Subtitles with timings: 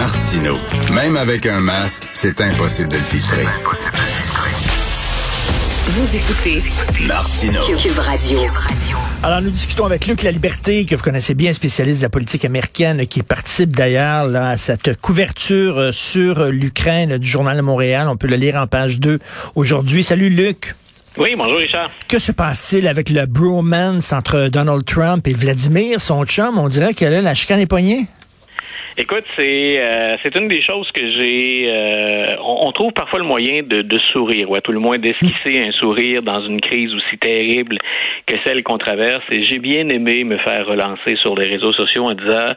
[0.00, 0.56] Martino.
[0.94, 3.44] Même avec un masque, c'est impossible de le filtrer.
[5.88, 6.62] Vous écoutez
[7.06, 7.60] Martino.
[7.78, 8.38] Cube Radio.
[9.22, 12.46] Alors, nous discutons avec Luc La Liberté, que vous connaissez bien, spécialiste de la politique
[12.46, 18.08] américaine, qui participe d'ailleurs là, à cette couverture euh, sur l'Ukraine du Journal de Montréal.
[18.08, 19.18] On peut le lire en page 2
[19.54, 20.02] aujourd'hui.
[20.02, 20.76] Salut, Luc.
[21.18, 21.90] Oui, bonjour Richard.
[22.08, 26.56] Que se passe-t-il avec le bromance entre Donald Trump et Vladimir, son chum?
[26.56, 28.06] On dirait que là, la chicane est poignée.
[28.96, 31.66] Écoute, c'est euh, c'est une des choses que j'ai.
[31.68, 35.64] Euh, on, trouve parfois le moyen de, de sourire, ou à tout le moins d'esquisser
[35.66, 37.78] un sourire dans une crise aussi terrible
[38.26, 39.24] que celle qu'on traverse.
[39.30, 42.52] Et j'ai bien aimé me faire relancer sur les réseaux sociaux en disant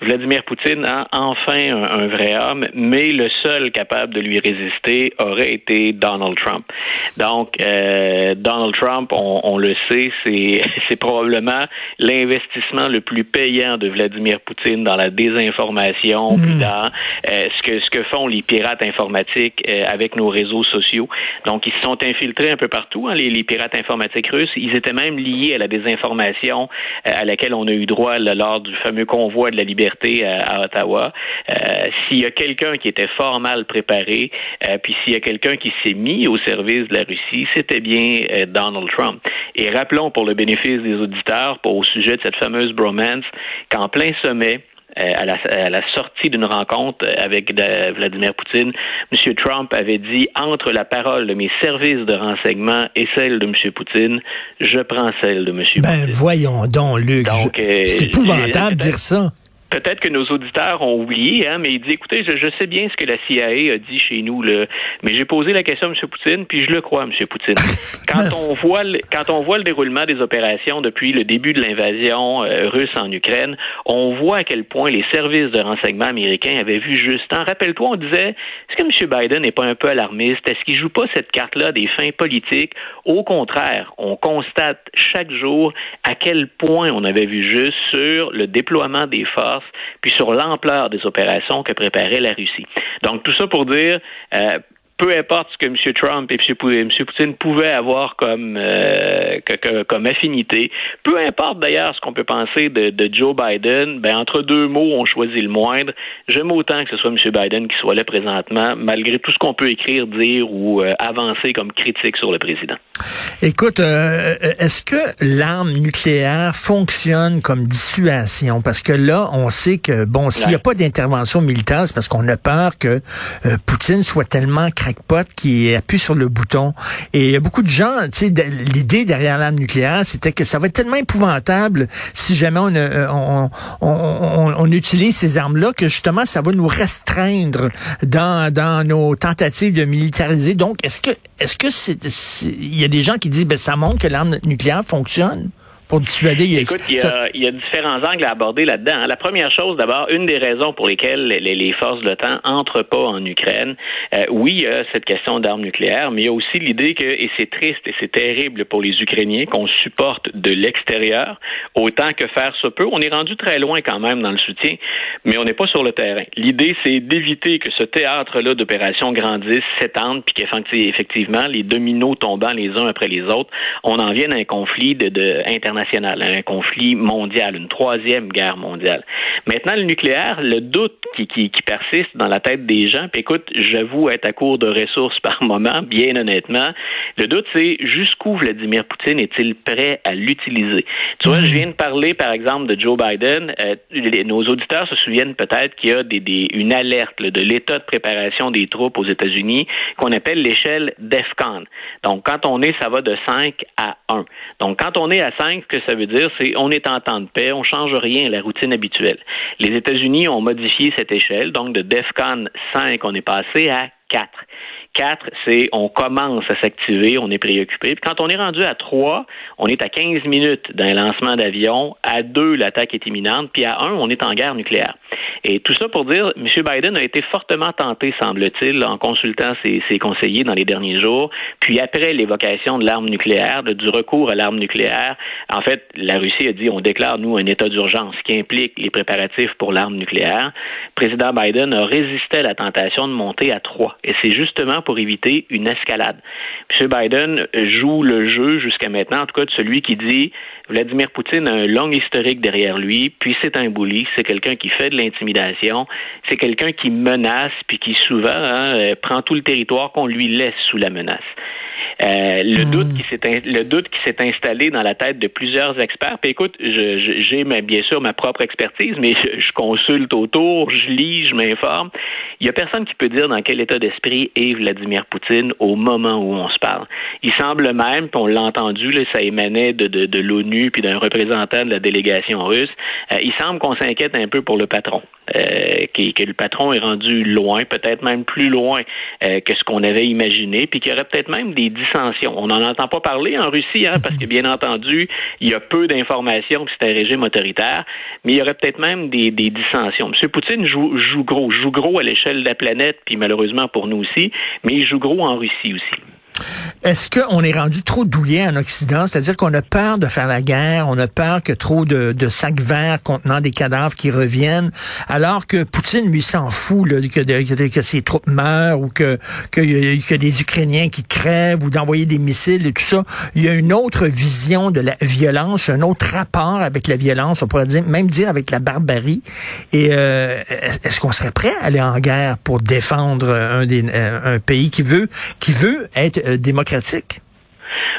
[0.00, 5.52] Vladimir Poutine a enfin un, vrai homme, mais le seul capable de lui résister aurait
[5.52, 6.64] été Donald Trump.
[7.16, 11.64] Donc, euh, Donald Trump, on, on le sait, c'est c'est probablement
[11.98, 16.58] l'investissement le plus payant de Vladimir Poutine dans la désinformation Hmm.
[16.60, 16.90] dans
[17.28, 21.08] euh, ce que ce que font les pirates informatiques euh, avec nos réseaux sociaux.
[21.46, 24.50] Donc, ils se sont infiltrés un peu partout, hein, les, pirates informatiques russes.
[24.56, 26.68] Ils étaient même liés à la désinformation
[27.06, 30.62] euh, à laquelle on a eu droit lors du fameux convoi de la liberté à
[30.62, 31.12] Ottawa.
[32.08, 34.30] s'il y a quelqu'un qui était fort mal préparé,
[34.82, 38.26] puis s'il y a quelqu'un qui s'est mis au service de la Russie, c'était bien
[38.46, 39.20] Donald Trump.
[39.54, 43.24] Et rappelons pour le bénéfice des auditeurs, pour, au sujet de cette fameuse bromance,
[43.70, 44.60] qu'en plein sommet,
[44.98, 48.72] euh, à la, sortie d'une rencontre avec Vladimir Poutine,
[49.12, 49.34] M.
[49.34, 53.54] Trump avait dit entre la parole de mes services de renseignement et celle de M.
[53.72, 54.20] Poutine,
[54.60, 55.64] je prends celle de M.
[55.78, 57.28] Ben voyons donc, Luc.
[57.28, 59.32] Euh, c'est épouvantable de dire ça
[59.70, 62.96] peut-être que nos auditeurs ont oublié, hein, mais il dit écoutez, je, sais bien ce
[62.96, 64.66] que la CIA a dit chez nous, là,
[65.02, 66.08] mais j'ai posé la question à M.
[66.08, 67.12] Poutine, puis je le crois, M.
[67.28, 67.54] Poutine.
[68.08, 71.60] Quand on voit le, quand on voit le déroulement des opérations depuis le début de
[71.60, 76.56] l'invasion euh, russe en Ukraine, on voit à quel point les services de renseignement américains
[76.58, 77.30] avaient vu juste.
[77.30, 78.34] Rappelle-toi, on disait
[78.68, 79.10] est-ce que M.
[79.10, 80.48] Biden n'est pas un peu alarmiste?
[80.48, 82.72] Est-ce qu'il joue pas cette carte-là des fins politiques?
[83.04, 88.46] Au contraire, on constate chaque jour à quel point on avait vu juste sur le
[88.46, 89.57] déploiement des forces
[90.00, 92.66] puis sur l'ampleur des opérations que préparait la Russie.
[93.02, 94.00] Donc tout ça pour dire,
[94.34, 94.58] euh,
[94.98, 95.76] peu importe ce que M.
[95.94, 96.88] Trump et M.
[97.06, 99.38] Poutine pouvaient avoir comme, euh,
[99.88, 100.70] comme affinité,
[101.04, 105.06] peu importe d'ailleurs ce qu'on peut penser de, Joe Biden, ben, entre deux mots, on
[105.06, 105.92] choisit le moindre.
[106.28, 107.16] J'aime autant que ce soit M.
[107.32, 111.52] Biden qui soit là présentement, malgré tout ce qu'on peut écrire, dire ou euh, avancer
[111.52, 112.74] comme critique sur le président.
[113.40, 118.60] Écoute, euh, est-ce que l'arme nucléaire fonctionne comme dissuasion?
[118.60, 122.08] Parce que là, on sait que, bon, s'il n'y a pas d'intervention militaire, c'est parce
[122.08, 123.00] qu'on a peur que
[123.64, 126.74] Poutine soit tellement crackpot qui appuie sur le bouton.
[127.12, 130.44] Et il y a beaucoup de gens, tu sais, l'idée derrière l'arme nucléaire, c'était que
[130.44, 133.50] ça va être tellement épouvantable si jamais on, euh, on,
[133.80, 137.70] on utilise ces armes-là que justement ça va nous restreindre
[138.02, 140.54] dans, dans nos tentatives de militariser.
[140.54, 141.98] Donc, est-ce que est-ce que c'est
[142.42, 145.50] il y a des gens qui disent ben ça montre que l'arme nucléaire fonctionne?
[145.88, 146.58] Pour dissuader.
[146.60, 149.00] Écoute, il y, a, il y a différents angles à aborder là-dedans.
[149.02, 149.06] Hein.
[149.06, 152.82] La première chose, d'abord, une des raisons pour lesquelles les, les forces de l'OTAN entrent
[152.82, 153.74] pas en Ukraine,
[154.14, 156.94] euh, oui, il y a cette question d'armes nucléaires, mais il y a aussi l'idée
[156.94, 161.40] que, et c'est triste et c'est terrible pour les Ukrainiens, qu'on supporte de l'extérieur
[161.74, 162.86] autant que faire se peut.
[162.90, 164.74] On est rendu très loin quand même dans le soutien,
[165.24, 166.24] mais on n'est pas sur le terrain.
[166.36, 172.68] L'idée, c'est d'éviter que ce théâtre-là d'opérations grandisse, s'étende, puis qu'effectivement, les dominos tombant les
[172.70, 173.50] uns après les autres,
[173.84, 178.56] on en vienne à un conflit de, de international un conflit mondial, une troisième guerre
[178.56, 179.04] mondiale.
[179.46, 183.46] Maintenant, le nucléaire, le doute qui, qui, persiste dans la tête des gens, puis écoute,
[183.54, 186.72] j'avoue être à court de ressources par moment, bien honnêtement,
[187.16, 190.84] le doute, c'est jusqu'où Vladimir Poutine est-il prêt à l'utiliser?
[191.20, 193.54] Tu vois, je viens de parler, par exemple, de Joe Biden.
[193.60, 193.76] Euh,
[194.24, 197.84] nos auditeurs se souviennent peut-être qu'il y a des, des, une alerte de l'état de
[197.84, 199.66] préparation des troupes aux États-Unis
[199.96, 201.64] qu'on appelle l'échelle DEFCON.
[202.04, 204.24] Donc, quand on est, ça va de 5 à 1.
[204.60, 207.00] Donc, quand on est à 5, ce que ça veut dire, c'est on est en
[207.00, 209.18] temps de paix, on change rien à la routine habituelle.
[209.60, 214.28] Les États-Unis ont modifié cette échelle, donc de DEFCON 5, on est passé à 4.
[214.94, 217.94] 4, c'est on commence à s'activer, on est préoccupé.
[217.94, 219.26] Puis quand on est rendu à 3,
[219.58, 221.94] on est à 15 minutes d'un lancement d'avion.
[222.02, 223.50] À 2, l'attaque est imminente.
[223.52, 224.94] Puis à 1, on est en guerre nucléaire.
[225.44, 226.46] Et tout ça pour dire, M.
[226.46, 231.30] Biden a été fortement tenté, semble-t-il, en consultant ses, conseillers dans les derniers jours,
[231.60, 235.16] puis après l'évocation de l'arme nucléaire, du recours à l'arme nucléaire,
[235.52, 238.90] en fait, la Russie a dit, on déclare, nous, un état d'urgence qui implique les
[238.90, 240.52] préparatifs pour l'arme nucléaire.
[240.94, 243.98] Président Biden a résisté à la tentation de monter à 3.
[244.04, 246.18] Et c'est justement pour éviter une escalade.
[246.78, 246.88] M.
[246.88, 250.32] Biden joue le jeu jusqu'à maintenant, en tout cas de celui qui dit
[250.68, 254.68] Vladimir Poutine a un long historique derrière lui, puis c'est un bully, c'est quelqu'un qui
[254.68, 254.96] fait de
[256.28, 260.28] C'est quelqu'un qui menace puis qui souvent hein, euh, prend tout le territoire qu'on lui
[260.28, 261.20] laisse sous la menace.
[262.02, 262.70] Euh, le hmm.
[262.70, 266.18] doute qui s'est le doute qui s'est installé dans la tête de plusieurs experts.
[266.20, 271.34] Puis écoute, j'ai bien sûr ma propre expertise, mais je, consulte autour, je lis, je
[271.34, 271.90] m'informe.
[272.40, 275.74] Il y a personne qui peut dire dans quel état d'esprit est Vladimir Poutine au
[275.74, 276.86] moment où on se parle.
[277.22, 280.82] Il semble même, puis on l'a entendu, là, ça émanait de, de, de l'ONU puis
[280.82, 282.70] d'un représentant de la délégation russe.
[283.12, 285.02] Euh, il semble qu'on s'inquiète un peu pour le patron,
[285.36, 288.80] euh, que, le patron est rendu loin, peut-être même plus loin
[289.24, 291.72] euh, que ce qu'on avait imaginé, puis qu'il y aurait peut-être même des
[292.26, 295.08] on n'en entend pas parler en Russie, hein, parce que bien entendu,
[295.40, 297.84] il y a peu d'informations c'est un régime autoritaire,
[298.24, 300.10] mais il y aurait peut-être même des, dissensions.
[300.12, 300.28] M.
[300.28, 303.98] Poutine joue, joue gros, joue gros à l'échelle de la planète, puis malheureusement pour nous
[303.98, 304.32] aussi,
[304.64, 306.02] mais il joue gros en Russie aussi.
[306.84, 309.06] Est-ce qu'on est rendu trop douillet en Occident?
[309.06, 312.60] C'est-à-dire qu'on a peur de faire la guerre, on a peur que trop de, sacs
[312.60, 314.70] verts contenant des cadavres qui reviennent,
[315.08, 319.18] alors que Poutine, lui, s'en fout que, que, ses troupes meurent ou que,
[319.50, 323.04] que, que des Ukrainiens qui crèvent ou d'envoyer des missiles et tout ça.
[323.34, 327.42] Il y a une autre vision de la violence, un autre rapport avec la violence,
[327.42, 329.22] on pourrait même dire avec la barbarie.
[329.72, 330.42] Et euh,
[330.84, 334.82] est-ce qu'on serait prêt à aller en guerre pour défendre un, des, un pays qui
[334.82, 335.08] veut,
[335.40, 337.20] qui veut être euh, démocratique?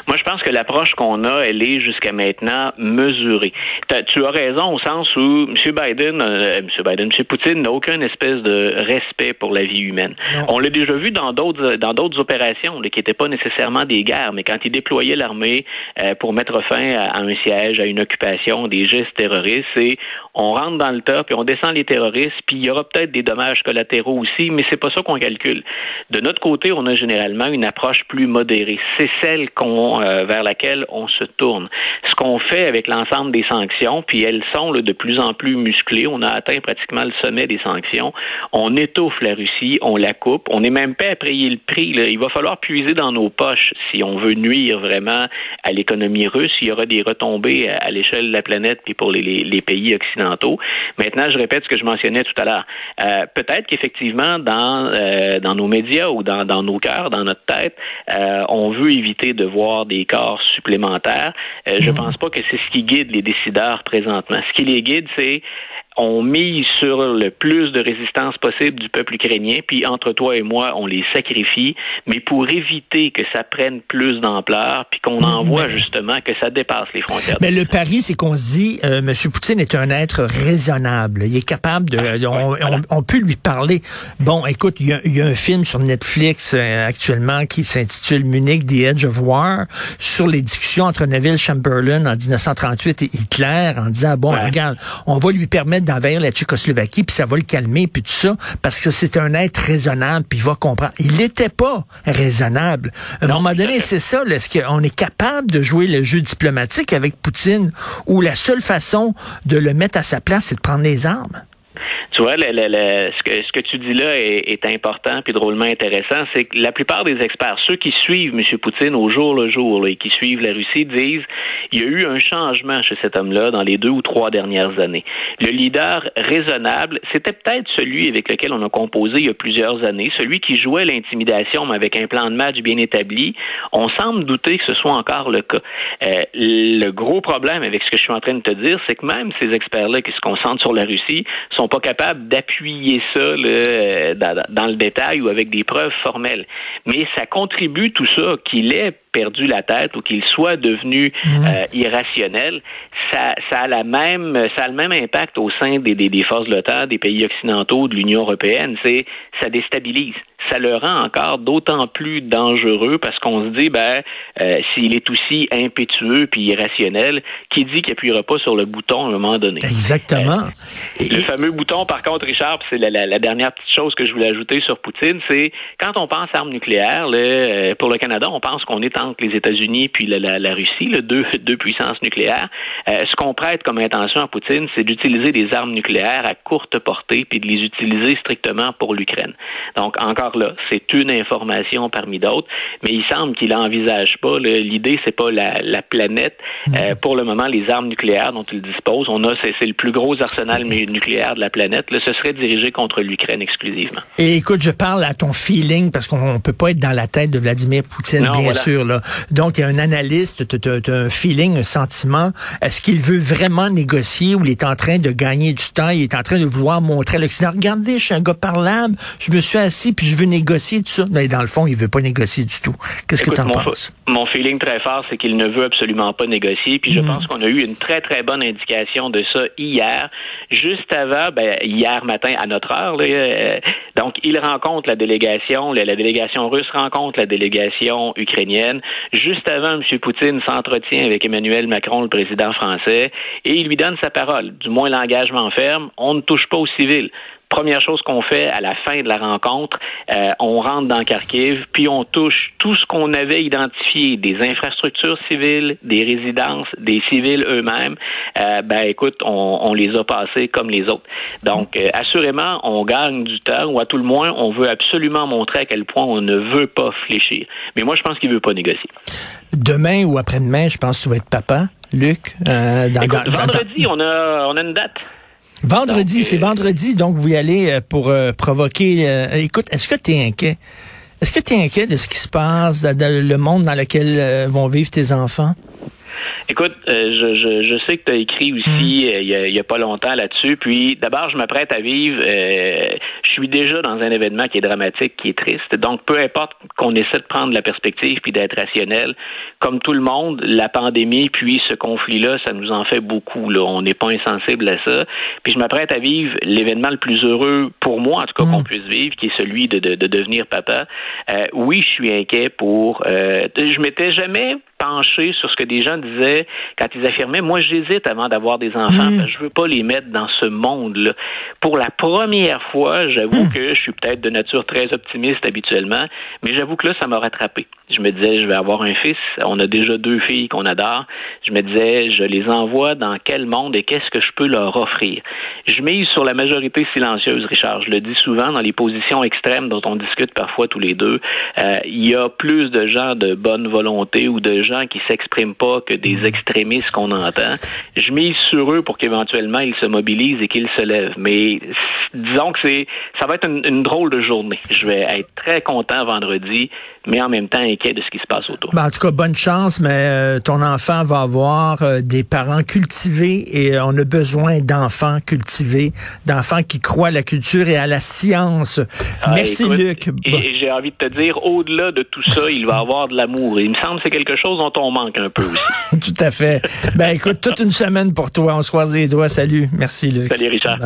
[0.06, 3.52] Moi, je pense que l'approche qu'on a, elle est jusqu'à maintenant mesurée.
[4.06, 5.54] Tu as raison au sens où M.
[5.54, 6.68] Biden, euh, M.
[6.84, 7.24] Biden, M.
[7.24, 10.14] Poutine n'a aucun espèce de respect pour la vie humaine.
[10.48, 14.32] On l'a déjà vu dans d'autres dans d'autres opérations qui n'étaient pas nécessairement des guerres,
[14.32, 15.64] mais quand il déployait l'armée
[16.02, 19.96] euh, pour mettre fin à, un siège, à une occupation, des gestes terroristes, c'est
[20.34, 23.12] on rentre dans le top et on descend les terroristes, puis il y aura peut-être
[23.12, 25.62] des dommages collatéraux aussi, mais c'est pas ça qu'on calcule.
[26.10, 28.78] De notre côté, on a généralement une approche plus modérée.
[28.98, 31.68] C'est celle qu'on euh, vers laquelle on se tourne.
[32.06, 36.06] Ce qu'on fait avec l'ensemble des sanctions, puis elles sont de plus en plus musclées,
[36.06, 38.12] on a atteint pratiquement le sommet des sanctions.
[38.52, 41.92] On étouffe la Russie, on la coupe, on n'est même pas à payer le prix.
[41.94, 45.26] Il va falloir puiser dans nos poches si on veut nuire vraiment
[45.62, 46.52] à l'économie russe.
[46.62, 50.58] Il y aura des retombées à l'échelle de la planète puis pour les pays occidentaux
[50.98, 52.66] Maintenant, je répète ce que je mentionnais tout à l'heure.
[53.02, 57.44] Euh, peut-être qu'effectivement, dans, euh, dans nos médias ou dans, dans nos cœurs, dans notre
[57.44, 57.76] tête,
[58.14, 61.32] euh, on veut éviter de voir des corps supplémentaires.
[61.66, 61.96] je ne mhm.
[61.96, 64.38] pense pas que c'est ce qui guide les décideurs présentement.
[64.48, 65.42] Ce qui les guide, c'est
[66.00, 70.42] on mise sur le plus de résistance possible du peuple ukrainien, puis entre toi et
[70.42, 71.76] moi, on les sacrifie,
[72.06, 76.48] mais pour éviter que ça prenne plus d'ampleur, puis qu'on en voit justement que ça
[76.48, 77.36] dépasse les frontières.
[77.42, 79.12] Mais le pari, c'est qu'on se dit, euh, M.
[79.30, 81.24] Poutine est un être raisonnable.
[81.26, 81.98] Il est capable de...
[81.98, 83.82] Ah, on, peut lui parler.
[84.20, 88.88] Bon, écoute, il y a, un film sur Netflix euh, actuellement qui s'intitule Munich, The
[88.88, 89.66] Edge of War,
[89.98, 95.18] sur les discussions entre Neville Chamberlain en 1938 et Hitler, en disant, bon, regarde, on
[95.18, 98.78] va lui permettre d'envahir la Tchécoslovaquie, puis ça va le calmer, puis tout ça, parce
[98.80, 100.92] que c'est un être raisonnable, puis il va comprendre.
[100.98, 102.92] Il n'était pas raisonnable.
[103.20, 106.92] À un moment donné, c'est ça, est-ce qu'on est capable de jouer le jeu diplomatique
[106.92, 107.72] avec Poutine,
[108.06, 109.14] où la seule façon
[109.46, 111.42] de le mettre à sa place, c'est de prendre les armes?
[112.20, 116.70] Tu vois, ce, que, tu dis là est, important puis drôlement intéressant, c'est que la
[116.70, 118.58] plupart des experts, ceux qui suivent M.
[118.58, 121.22] Poutine au jour le jour et qui suivent la Russie, disent
[121.72, 124.78] il y a eu un changement chez cet homme-là dans les deux ou trois dernières
[124.78, 125.02] années.
[125.40, 129.82] Le leader raisonnable, c'était peut-être celui avec lequel on a composé il y a plusieurs
[129.82, 133.34] années, celui qui jouait l'intimidation, mais avec un plan de match bien établi.
[133.72, 135.60] On semble douter que ce soit encore le cas.
[136.06, 138.96] Euh, le gros problème avec ce que je suis en train de te dire, c'est
[138.96, 141.24] que même ces experts-là qui se concentrent sur la Russie
[141.56, 146.46] sont pas capables d'appuyer ça euh, dans, le détail ou avec des preuves formelles.
[146.86, 151.64] Mais ça contribue tout ça qu'il ait perdu la tête ou qu'il soit devenu euh,
[151.72, 152.62] irrationnel,
[153.10, 156.54] ça, a la même, ça a le même impact au sein des, des forces de
[156.54, 158.76] l'OTAN, des pays occidentaux, de l'Union européenne.
[158.84, 159.04] C'est
[159.40, 160.14] ça déstabilise
[160.48, 164.00] ça le rend encore d'autant plus dangereux parce qu'on se dit, ben,
[164.42, 169.04] euh, s'il est aussi impétueux puis irrationnel, qui dit qu'il appuiera pas sur le bouton
[169.04, 169.58] à un moment donné?
[169.62, 170.40] Exactement.
[171.00, 174.30] Euh, le fameux bouton, par contre, Richard, c'est la, dernière petite chose que je voulais
[174.30, 178.64] ajouter sur Poutine, c'est quand on pense armes nucléaires, euh, pour le Canada, on pense
[178.64, 182.48] qu'on est entre les États-Unis puis la, Russie, deux, deux puissances nucléaires.
[182.86, 187.24] ce qu'on prête comme intention à Poutine, c'est d'utiliser des armes nucléaires à courte portée
[187.28, 189.34] puis de les utiliser strictement pour l'Ukraine.
[189.76, 190.54] Donc, encore là.
[190.70, 192.48] C'est une information parmi d'autres,
[192.82, 194.38] mais il semble qu'il n'envisage pas.
[194.38, 196.38] L'idée, c'est pas la, planète.
[196.66, 196.74] Mm.
[196.76, 199.92] Euh, pour le moment, les armes nucléaires dont il dispose, on a, c'est le plus
[199.92, 201.90] gros arsenal nucléaire de la planète.
[201.90, 204.00] Là, ce serait dirigé contre l'Ukraine exclusivement.
[204.18, 207.30] Et écoute, je parle à ton feeling parce qu'on peut pas être dans la tête
[207.30, 208.84] de Vladimir Poutine, bien sûr.
[208.90, 209.00] Là.
[209.30, 212.32] Donc, il y a un analyste, tu as, un feeling, un sentiment.
[212.60, 215.90] Est-ce qu'il veut vraiment négocier ou il est en train de gagner du temps?
[215.90, 218.96] Il est en train de vouloir montrer à l'Occident, regardez, je suis un gars parlable,
[219.18, 221.04] je me suis assis puis je veux négocier tout ça.
[221.10, 222.74] Mais dans le fond, il veut pas négocier du tout.
[223.08, 223.92] Qu'est-ce que tu en penses?
[224.08, 226.78] Mon feeling très fort, c'est qu'il ne veut absolument pas négocier.
[226.78, 227.06] Puis je mm.
[227.06, 230.10] pense qu'on a eu une très, très bonne indication de ça hier,
[230.50, 232.96] juste avant, ben, hier matin à notre heure.
[233.00, 233.60] Euh,
[233.96, 238.79] donc, il rencontre la délégation, la, délégation russe rencontre la délégation ukrainienne.
[239.12, 239.98] Juste avant, M.
[240.00, 243.10] Poutine s'entretient avec Emmanuel Macron, le président français,
[243.44, 244.56] et il lui donne sa parole.
[244.58, 245.90] Du moins, l'engagement ferme.
[245.96, 247.10] On ne touche pas aux civils
[247.50, 249.78] première chose qu'on fait à la fin de la rencontre,
[250.10, 255.18] euh, on rentre dans Kharkiv, puis on touche tout ce qu'on avait identifié, des infrastructures
[255.28, 257.96] civiles, des résidences, des civils eux-mêmes.
[258.38, 261.02] Euh, ben écoute, on, les a passés comme les autres.
[261.42, 265.26] Donc, euh, assurément, on gagne du temps, ou à tout le moins, on veut absolument
[265.26, 267.46] montrer à quel point on ne veut pas fléchir.
[267.76, 268.88] Mais moi, je pense qu'il veut pas négocier.
[269.52, 272.36] Demain ou après-demain, je pense que tu vas être papa, Luc.
[272.40, 274.94] Écoute, vendredi, on a on a une date.
[275.62, 279.06] Vendredi, c'est vendredi, donc vous y allez euh, pour euh, provoquer.
[279.06, 280.56] Euh, écoute, est-ce que tu es inquiet?
[281.20, 284.48] Est-ce que tu es inquiet de ce qui se passe, dans le monde dans lequel
[284.48, 285.54] vont vivre tes enfants?
[286.48, 289.14] Écoute, euh, je, je, je, sais que tu as écrit aussi hmm.
[289.14, 290.56] euh, il, y a, pas longtemps là-dessus.
[290.56, 292.22] Puis d'abord, je m'apprête à vivre.
[292.26, 292.82] Euh,
[293.22, 295.74] je suis déjà dans un événement qui est dramatique, qui est triste.
[295.76, 299.14] Donc, peu importe qu'on essaie de prendre la perspective puis d'être rationnel,
[299.58, 303.50] comme tout le monde, la pandémie puis ce conflit-là, ça nous en fait beaucoup.
[303.50, 303.62] Là.
[303.62, 305.04] On n'est pas insensible à ça.
[305.42, 308.60] Puis je m'apprête à vivre l'événement le plus heureux pour moi, en tout cas, qu'on
[308.60, 308.64] hmm.
[308.64, 310.86] puisse vivre, qui est celui de, de, de devenir papa.
[311.52, 313.02] oui, je suis inquiet pour.
[313.06, 316.46] je m'étais jamais penché sur ce que des gens disaient
[316.78, 319.26] quand ils affirmaient moi j'hésite avant d'avoir des enfants, mm.
[319.26, 321.12] je veux pas les mettre dans ce monde-là.
[321.60, 323.52] Pour la première fois, j'avoue mm.
[323.52, 326.04] que je suis peut-être de nature très optimiste habituellement,
[326.42, 327.66] mais j'avoue que là ça m'a rattrapé.
[327.90, 331.04] Je me disais je vais avoir un fils, on a déjà deux filles qu'on adore.
[331.46, 334.76] Je me disais je les envoie dans quel monde et qu'est-ce que je peux leur
[334.76, 335.22] offrir?
[335.66, 337.82] Je mise sur la majorité silencieuse, Richard.
[337.82, 341.20] Je le dis souvent dans les positions extrêmes dont on discute parfois tous les deux.
[341.58, 345.54] Euh, il y a plus de gens de bonne volonté ou de gens qui s'expriment
[345.54, 347.56] pas que des extrémistes qu'on entend.
[347.96, 351.14] Je mise sur eux pour qu'éventuellement ils se mobilisent et qu'ils se lèvent.
[351.16, 351.60] Mais
[352.14, 352.86] disons que c'est,
[353.18, 354.58] ça va être une, drôle de journée.
[354.70, 356.70] Je vais être très content vendredi,
[357.06, 358.72] mais en même temps inquiet de ce qui se passe autour.
[358.72, 362.62] Ben, en tout cas, bonne chance, mais euh, ton enfant va avoir euh, des parents
[362.62, 365.92] cultivés et euh, on a besoin d'enfants cultivés,
[366.26, 368.80] d'enfants qui croient à la culture et à la science.
[369.22, 370.08] Ah, Merci, Luc.
[370.24, 373.58] Et, j'ai envie de te dire, au-delà de tout ça, il va avoir de l'amour.
[373.60, 375.56] Il me semble que c'est quelque chose dont on manque un peu aussi.
[376.14, 376.62] tout à fait.
[376.96, 378.56] Ben écoute, toute une semaine pour toi.
[378.56, 379.28] On se croise les doigts.
[379.28, 379.68] Salut.
[379.72, 380.28] Merci, Luc.
[380.28, 380.78] Salut, Richard.